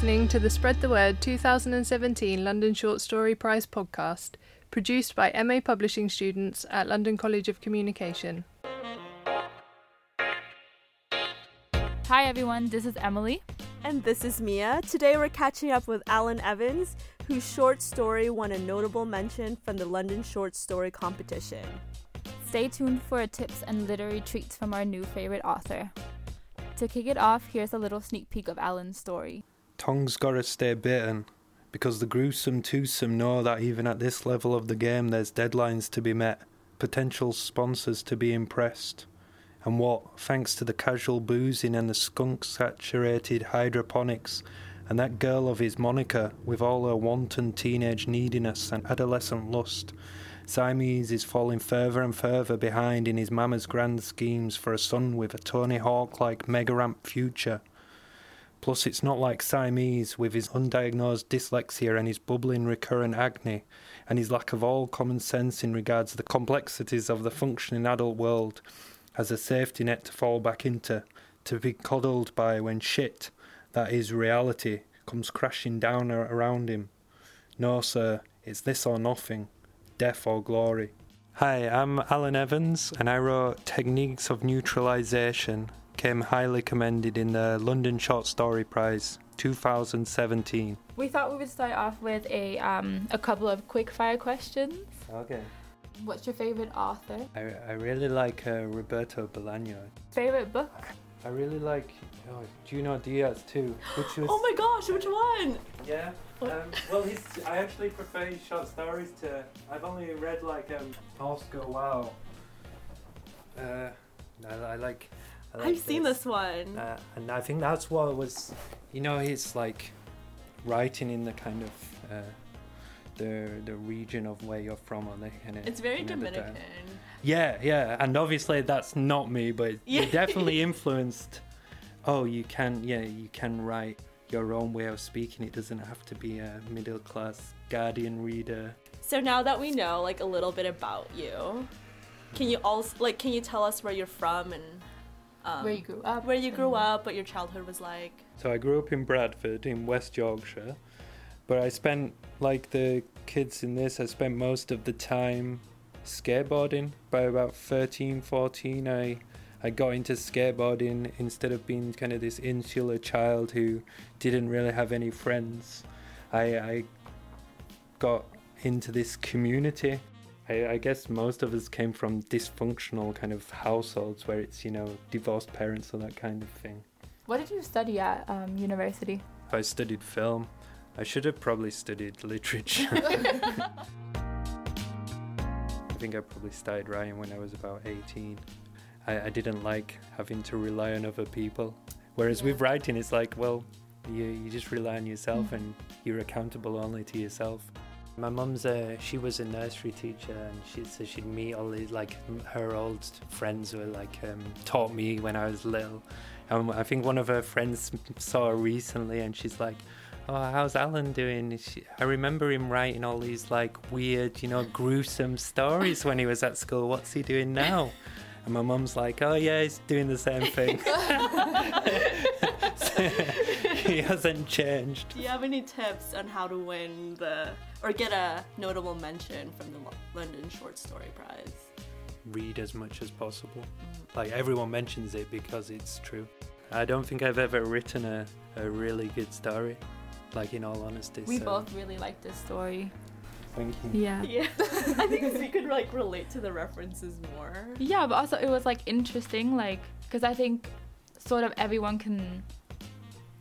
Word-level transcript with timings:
listening 0.00 0.26
to 0.26 0.38
the 0.38 0.48
Spread 0.48 0.80
the 0.80 0.88
Word 0.88 1.20
2017 1.20 2.42
London 2.42 2.72
Short 2.72 3.02
Story 3.02 3.34
Prize 3.34 3.66
podcast, 3.66 4.36
produced 4.70 5.14
by 5.14 5.30
MA 5.44 5.60
Publishing 5.60 6.08
students 6.08 6.64
at 6.70 6.86
London 6.86 7.18
College 7.18 7.50
of 7.50 7.60
Communication. 7.60 8.44
Hi 12.06 12.24
everyone, 12.24 12.70
this 12.70 12.86
is 12.86 12.96
Emilie. 12.96 13.42
And 13.84 14.02
this 14.02 14.24
is 14.24 14.40
Mia. 14.40 14.80
Today 14.88 15.18
we're 15.18 15.28
catching 15.28 15.70
up 15.70 15.86
with 15.86 16.02
Alun 16.06 16.42
Evans, 16.42 16.96
whose 17.28 17.46
short 17.46 17.82
story 17.82 18.30
won 18.30 18.52
a 18.52 18.58
notable 18.58 19.04
mention 19.04 19.54
from 19.54 19.76
the 19.76 19.84
London 19.84 20.22
Short 20.22 20.56
Story 20.56 20.90
Competition. 20.90 21.66
Stay 22.48 22.68
tuned 22.68 23.02
for 23.02 23.26
tips 23.26 23.62
and 23.66 23.86
literary 23.86 24.22
treats 24.22 24.56
from 24.56 24.72
our 24.72 24.86
new 24.86 25.04
favorite 25.04 25.44
author. 25.44 25.90
To 26.78 26.88
kick 26.88 27.04
it 27.04 27.18
off, 27.18 27.50
here's 27.52 27.74
a 27.74 27.78
little 27.78 28.00
sneak 28.00 28.30
peek 28.30 28.48
of 28.48 28.56
Alun's 28.56 28.98
story. 28.98 29.44
Tongue's 29.80 30.18
gotta 30.18 30.42
stay 30.42 30.74
bitten, 30.74 31.24
because 31.72 32.00
the 32.00 32.06
gruesome 32.06 32.60
twosome 32.60 33.16
know 33.16 33.42
that 33.42 33.62
even 33.62 33.86
at 33.86 33.98
this 33.98 34.26
level 34.26 34.54
of 34.54 34.68
the 34.68 34.76
game 34.76 35.08
there's 35.08 35.32
deadlines 35.32 35.88
to 35.92 36.02
be 36.02 36.12
met, 36.12 36.42
potential 36.78 37.32
sponsors 37.32 38.02
to 38.02 38.14
be 38.14 38.34
impressed. 38.34 39.06
And 39.64 39.78
what, 39.78 40.20
thanks 40.20 40.54
to 40.56 40.66
the 40.66 40.74
casual 40.74 41.18
boozing 41.18 41.74
and 41.74 41.88
the 41.88 41.94
skunk 41.94 42.44
saturated 42.44 43.40
hydroponics, 43.40 44.42
and 44.86 44.98
that 44.98 45.18
girl 45.18 45.48
of 45.48 45.60
his 45.60 45.78
Monica 45.78 46.34
with 46.44 46.60
all 46.60 46.86
her 46.86 46.94
wanton 46.94 47.54
teenage 47.54 48.06
neediness 48.06 48.72
and 48.72 48.84
adolescent 48.84 49.50
lust, 49.50 49.94
Siamese 50.44 51.10
is 51.10 51.24
falling 51.24 51.58
further 51.58 52.02
and 52.02 52.14
further 52.14 52.58
behind 52.58 53.08
in 53.08 53.16
his 53.16 53.30
mama's 53.30 53.64
grand 53.64 54.02
schemes 54.02 54.56
for 54.56 54.74
a 54.74 54.78
son 54.78 55.16
with 55.16 55.32
a 55.32 55.38
Tony 55.38 55.78
Hawk 55.78 56.20
like 56.20 56.46
mega 56.46 56.74
ramp 56.74 57.06
future. 57.06 57.62
Plus, 58.60 58.86
it's 58.86 59.02
not 59.02 59.18
like 59.18 59.42
Siamese 59.42 60.18
with 60.18 60.34
his 60.34 60.48
undiagnosed 60.48 61.24
dyslexia 61.26 61.98
and 61.98 62.06
his 62.06 62.18
bubbling 62.18 62.66
recurrent 62.66 63.14
acne, 63.14 63.64
and 64.08 64.18
his 64.18 64.30
lack 64.30 64.52
of 64.52 64.62
all 64.62 64.86
common 64.86 65.18
sense 65.18 65.64
in 65.64 65.72
regards 65.72 66.10
to 66.10 66.16
the 66.18 66.22
complexities 66.22 67.08
of 67.08 67.22
the 67.22 67.30
functioning 67.30 67.86
adult 67.86 68.16
world 68.16 68.60
as 69.16 69.30
a 69.30 69.38
safety 69.38 69.84
net 69.84 70.04
to 70.04 70.12
fall 70.12 70.40
back 70.40 70.66
into, 70.66 71.02
to 71.44 71.58
be 71.58 71.72
coddled 71.72 72.34
by 72.34 72.60
when 72.60 72.80
shit, 72.80 73.30
that 73.72 73.92
is 73.92 74.12
reality, 74.12 74.80
comes 75.06 75.30
crashing 75.30 75.80
down 75.80 76.10
around 76.10 76.68
him. 76.68 76.90
No, 77.58 77.80
sir, 77.80 78.20
it's 78.44 78.60
this 78.60 78.84
or 78.84 78.98
nothing, 78.98 79.48
death 79.98 80.26
or 80.26 80.42
glory. 80.42 80.90
Hi, 81.34 81.68
I'm 81.68 81.98
Alun 81.98 82.36
Evans, 82.36 82.92
and 82.98 83.08
I 83.08 83.16
wrote 83.18 83.64
Techniques 83.64 84.28
of 84.28 84.44
Neutralization, 84.44 85.70
came 86.00 86.22
highly 86.22 86.62
commended 86.62 87.18
in 87.18 87.30
the 87.30 87.58
London 87.58 87.98
Short 87.98 88.26
Story 88.26 88.64
Prize 88.64 89.18
2017. 89.36 90.74
We 90.96 91.08
thought 91.08 91.30
we 91.30 91.36
would 91.36 91.50
start 91.50 91.72
off 91.72 92.00
with 92.00 92.26
a 92.30 92.58
um, 92.58 93.06
a 93.10 93.18
couple 93.18 93.46
of 93.46 93.68
quick 93.68 93.90
fire 93.90 94.16
questions. 94.16 94.76
Okay. 95.12 95.42
What's 96.06 96.26
your 96.26 96.32
favorite 96.32 96.74
author? 96.74 97.18
I, 97.36 97.52
I 97.68 97.72
really 97.72 98.08
like 98.08 98.46
uh, 98.46 98.64
Roberto 98.78 99.26
Bolaño. 99.26 99.76
Favorite 100.10 100.50
book? 100.54 100.72
I 101.22 101.28
really 101.28 101.58
like 101.58 101.92
oh, 102.30 102.44
Junot 102.64 103.02
Diaz 103.02 103.44
too, 103.46 103.76
which 103.96 104.16
was. 104.16 104.26
Oh 104.30 104.40
my 104.40 104.54
gosh, 104.56 104.88
which 104.88 105.04
one? 105.04 105.58
Yeah. 105.86 106.12
Um, 106.40 106.70
well, 106.90 107.02
he's. 107.02 107.22
I 107.44 107.58
actually 107.58 107.90
prefer 107.90 108.24
his 108.24 108.42
short 108.42 108.68
stories 108.68 109.10
to. 109.20 109.44
I've 109.70 109.84
only 109.84 110.14
read 110.14 110.42
like 110.42 110.70
um, 110.70 110.92
Oscar 111.20 111.60
Wao. 111.60 112.08
Uh, 113.58 113.90
I, 114.48 114.54
I 114.54 114.76
like. 114.76 115.10
Like 115.54 115.66
I've 115.68 115.78
seen 115.78 116.02
this 116.02 116.24
one. 116.24 116.78
Uh, 116.78 116.98
and 117.16 117.30
I 117.30 117.40
think 117.40 117.60
that's 117.60 117.90
what 117.90 118.14
was. 118.16 118.52
You 118.92 119.00
know, 119.00 119.18
he's 119.18 119.54
like 119.56 119.90
writing 120.64 121.10
in 121.10 121.24
the 121.24 121.32
kind 121.32 121.62
of. 121.62 121.70
Uh, 122.10 122.22
the 123.16 123.50
the 123.66 123.74
region 123.74 124.26
of 124.26 124.42
where 124.46 124.60
you're 124.60 124.76
from 124.76 125.06
or 125.06 125.14
the 125.18 125.28
kind 125.44 125.58
of 125.58 125.66
it's 125.66 125.78
very 125.80 125.98
you 126.00 126.06
Dominican. 126.06 126.56
yeah 127.22 127.58
yeah 127.62 127.94
and 128.00 128.16
obviously 128.16 128.62
that's 128.62 128.96
not 128.96 129.30
me 129.30 129.52
but 129.52 129.74
Yeah. 129.84 130.00
you're 130.02 130.10
definitely 130.10 130.62
influenced 130.62 131.42
oh 132.06 132.24
you 132.24 132.44
can 132.44 132.82
yeah 132.82 133.00
you 133.02 133.28
can 133.34 133.60
write 133.60 133.98
your 134.30 134.54
own 134.54 134.72
way 134.72 134.86
of 134.86 135.00
speaking 135.00 135.44
it 135.44 135.52
doesn't 135.52 135.80
have 135.80 136.02
to 136.06 136.14
be 136.14 136.38
a 136.38 136.62
middle 136.70 136.98
class 137.00 137.52
guardian 137.68 138.22
reader 138.22 138.74
So 139.02 139.20
now 139.20 139.42
that 139.42 139.60
we 139.60 139.70
know 139.72 140.00
like 140.00 140.20
a 140.20 140.24
little 140.24 140.52
bit 140.52 140.64
about 140.64 141.10
you, 141.14 141.68
can 142.34 142.48
you 142.48 142.56
also 142.64 142.96
like 143.00 143.18
can 143.18 143.32
you 143.34 143.42
tell 143.42 143.64
us 143.64 143.84
where 143.84 143.92
you're 143.92 144.06
from 144.06 144.54
and 144.54 144.64
um, 145.44 145.64
Where 145.64 145.72
you 145.72 145.82
grew 145.82 146.02
up? 146.02 146.24
where 146.24 146.36
you 146.36 146.50
grew 146.50 146.74
up, 146.74 147.06
what 147.06 147.14
your 147.14 147.24
childhood 147.24 147.66
was 147.66 147.80
like? 147.80 148.12
so 148.36 148.50
i 148.50 148.56
grew 148.58 148.78
up 148.78 148.92
in 148.92 149.04
bradford 149.04 149.66
in 149.66 149.84
west 149.86 150.16
yorkshire 150.16 150.74
but 151.46 151.58
i 151.58 151.68
spent 151.68 152.12
like 152.40 152.70
the 152.70 153.02
kids 153.26 153.62
in 153.62 153.74
this 153.74 154.00
i 154.00 154.06
spent 154.06 154.34
most 154.36 154.70
of 154.70 154.84
the 154.84 154.92
time 154.92 155.60
skateboarding 156.04 156.90
by 157.10 157.22
about 157.22 157.54
13 157.54 158.20
14 158.22 158.88
i 158.88 159.18
i 159.62 159.68
got 159.68 159.90
into 159.90 160.14
skateboarding 160.14 161.10
instead 161.18 161.52
of 161.52 161.66
being 161.66 161.92
kind 161.92 162.12
of 162.12 162.20
this 162.22 162.38
insular 162.38 162.96
child 162.96 163.50
who 163.52 163.82
didn't 164.18 164.48
really 164.48 164.72
have 164.72 164.90
any 164.92 165.10
friends 165.10 165.84
i 166.32 166.42
i 166.58 166.84
got 167.98 168.24
into 168.62 168.90
this 168.90 169.16
community 169.16 170.00
I, 170.50 170.72
I 170.72 170.78
guess 170.78 171.08
most 171.08 171.44
of 171.44 171.54
us 171.54 171.68
came 171.68 171.92
from 171.92 172.24
dysfunctional 172.24 173.14
kind 173.14 173.32
of 173.32 173.48
households 173.50 174.26
where 174.26 174.40
it's 174.40 174.64
you 174.64 174.72
know 174.72 174.88
divorced 175.12 175.52
parents 175.52 175.94
or 175.94 175.98
that 175.98 176.16
kind 176.16 176.42
of 176.42 176.48
thing 176.48 176.82
What 177.26 177.38
did 177.38 177.50
you 177.50 177.62
study 177.62 178.00
at 178.00 178.28
um, 178.28 178.56
university? 178.56 179.22
I 179.52 179.60
studied 179.60 180.02
film. 180.02 180.48
I 180.98 181.04
should 181.04 181.24
have 181.24 181.38
probably 181.38 181.70
studied 181.70 182.24
literature. 182.24 182.88
I 182.92 183.70
think 185.98 186.14
I 186.14 186.20
probably 186.20 186.50
started 186.50 186.88
writing 186.88 187.16
when 187.18 187.32
I 187.32 187.38
was 187.38 187.52
about 187.52 187.82
18. 187.84 188.38
I, 189.06 189.20
I 189.22 189.30
didn't 189.30 189.62
like 189.62 189.98
having 190.16 190.42
to 190.44 190.56
rely 190.56 190.92
on 190.94 191.04
other 191.04 191.26
people. 191.26 191.74
Whereas 192.16 192.42
with 192.42 192.60
writing, 192.60 192.96
it's 192.96 193.12
like, 193.12 193.34
well, 193.36 193.64
you, 194.12 194.24
you 194.24 194.50
just 194.50 194.70
rely 194.70 194.96
on 194.96 195.06
yourself 195.06 195.52
and 195.52 195.74
you're 196.04 196.20
accountable 196.20 196.76
only 196.76 197.04
to 197.04 197.18
yourself. 197.18 197.62
My 198.20 198.28
mum's 198.28 198.66
a, 198.66 198.98
she 199.00 199.16
was 199.16 199.40
a 199.40 199.46
nursery 199.46 199.92
teacher 199.92 200.32
and 200.32 200.60
she 200.70 200.84
so 200.84 201.04
she'd 201.04 201.24
meet 201.24 201.54
all 201.54 201.70
these 201.70 201.90
like 201.90 202.18
her 202.44 202.76
old 202.76 203.02
friends 203.30 203.70
who 203.70 203.82
like 203.86 204.18
um, 204.22 204.44
taught 204.66 204.92
me 204.92 205.18
when 205.20 205.36
I 205.36 205.46
was 205.46 205.64
little. 205.64 206.02
And 206.50 206.70
I 206.70 206.82
think 206.82 207.06
one 207.06 207.16
of 207.16 207.28
her 207.28 207.40
friends 207.40 207.90
saw 208.18 208.50
her 208.50 208.56
recently 208.56 209.20
and 209.20 209.34
she's 209.34 209.58
like, 209.58 209.76
oh, 210.28 210.50
how's 210.50 210.74
Alun 210.74 211.14
doing? 211.14 211.56
She, 211.56 211.84
I 211.98 212.04
remember 212.04 212.52
him 212.52 212.68
writing 212.68 213.04
all 213.04 213.18
these 213.18 213.50
like 213.50 213.90
weird, 213.90 214.42
you 214.42 214.50
know, 214.50 214.64
gruesome 214.64 215.38
stories 215.38 216.04
when 216.04 216.18
he 216.18 216.26
was 216.26 216.42
at 216.42 216.58
school. 216.58 216.90
What's 216.90 217.14
he 217.14 217.22
doing 217.22 217.54
now? 217.54 217.90
And 218.44 218.52
my 218.52 218.62
mum's 218.62 218.96
like, 218.96 219.22
oh 219.22 219.34
yeah, 219.34 219.62
he's 219.62 219.78
doing 219.86 220.08
the 220.08 220.18
same 220.18 220.44
thing. 220.52 220.78
So, 223.90 223.96
he 223.96 224.02
hasn't 224.02 224.46
changed. 224.46 225.14
Do 225.14 225.20
you 225.20 225.28
have 225.28 225.42
any 225.42 225.62
tips 225.62 226.14
on 226.14 226.28
how 226.28 226.46
to 226.46 226.56
win 226.56 227.14
the 227.16 227.50
or 227.82 227.92
get 227.92 228.12
a 228.12 228.44
notable 228.56 228.94
mention 228.94 229.50
from 229.58 229.72
the 229.72 229.78
London 230.18 230.48
Short 230.48 230.78
Story 230.78 231.10
Prize? 231.14 231.52
Read 232.32 232.58
as 232.58 232.74
much 232.74 233.02
as 233.02 233.10
possible. 233.10 233.62
Mm-hmm. 233.62 234.18
Like 234.18 234.32
everyone 234.32 234.70
mentions 234.70 235.14
it 235.14 235.30
because 235.30 235.70
it's 235.70 236.00
true. 236.04 236.26
I 236.72 236.84
don't 236.84 237.04
think 237.04 237.22
I've 237.22 237.38
ever 237.38 237.64
written 237.64 238.04
a, 238.04 238.26
a 238.56 238.70
really 238.70 239.08
good 239.08 239.32
story. 239.32 239.76
Like 240.34 240.54
in 240.54 240.62
all 240.62 240.80
honesty. 240.84 241.22
We 241.22 241.38
so 241.38 241.44
both 241.44 241.72
really 241.74 241.98
liked 241.98 242.22
this 242.22 242.36
story. 242.36 242.92
Thank 243.56 243.74
you. 243.92 244.00
Yeah. 244.00 244.22
Yeah, 244.30 244.46
I 244.98 245.08
think 245.08 245.34
we 245.36 245.48
could 245.48 245.64
like 245.64 245.92
relate 245.92 246.30
to 246.30 246.40
the 246.40 246.52
references 246.52 247.16
more. 247.34 247.66
Yeah, 247.78 248.06
but 248.06 248.14
also 248.14 248.36
it 248.36 248.48
was 248.48 248.64
like 248.64 248.82
interesting, 248.86 249.56
like, 249.56 249.80
because 250.02 250.22
I 250.22 250.34
think 250.34 250.68
sort 251.18 251.42
of 251.42 251.52
everyone 251.56 251.98
can 251.98 252.44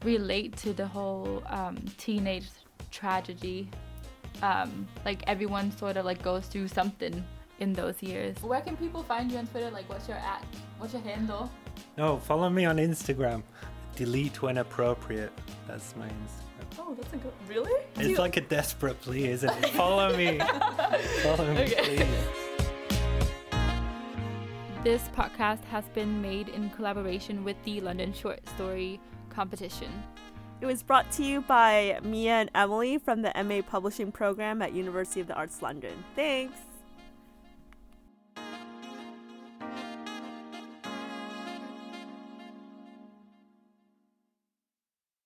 relate 0.04 0.56
to 0.58 0.74
the 0.74 0.88
whole 0.88 1.44
um, 1.48 1.78
teenage 1.98 2.48
tragedy. 2.92 3.70
Um, 4.42 4.88
like 5.06 5.24
everyone 5.28 5.72
sort 5.78 5.98
of 5.98 6.06
like 6.06 6.22
goes 6.22 6.46
through 6.48 6.70
something 6.70 7.24
in 7.60 7.74
those 7.74 8.02
years. 8.02 8.38
Where 8.42 8.62
can 8.62 8.78
people 8.78 9.04
find 9.04 9.30
you 9.32 9.38
on 9.38 9.48
Twitter? 9.48 9.70
Like, 9.72 9.90
what's 9.90 10.08
your 10.08 10.18
at? 10.18 10.46
What's 10.78 10.94
your 10.94 11.02
handle? 11.02 11.52
No, 11.98 12.18
follow 12.20 12.50
me 12.50 12.66
on 12.66 12.78
Instagram. 12.78 13.44
Delete 13.96 14.42
when 14.42 14.60
appropriate. 14.60 15.32
That's 15.68 15.94
my 15.98 16.06
Instagram. 16.08 16.78
Oh, 16.78 16.94
that's 16.96 17.12
a 17.14 17.18
good. 17.18 17.34
Really? 17.50 17.82
It's 17.96 18.10
you- 18.10 18.16
like 18.18 18.38
a 18.38 18.42
desperate 18.42 19.02
plea, 19.02 19.28
isn't 19.28 19.50
it? 19.50 19.70
Follow 19.72 20.16
me. 20.16 20.40
Follow 21.24 21.54
me, 21.54 21.62
Okay. 21.64 21.98
please. 21.98 22.08
This 24.84 25.10
podcast 25.10 25.64
has 25.66 25.84
been 25.94 26.22
made 26.22 26.48
in 26.50 26.70
collaboration 26.70 27.44
with 27.44 27.58
the 27.66 27.82
London 27.82 28.14
Short 28.14 28.40
Story 28.56 29.02
Competition. 29.40 30.04
It 30.60 30.66
was 30.66 30.84
brought 30.84 31.10
to 31.14 31.24
you 31.24 31.40
by 31.40 31.98
Mia 32.04 32.42
and 32.42 32.52
Emilie 32.54 32.98
from 32.98 33.22
the 33.22 33.32
MA 33.42 33.62
Publishing 33.62 34.12
Program 34.12 34.62
at 34.62 34.74
University 34.74 35.22
of 35.22 35.28
the 35.28 35.34
Arts 35.34 35.62
London. 35.62 36.04
Thanks. 36.14 36.58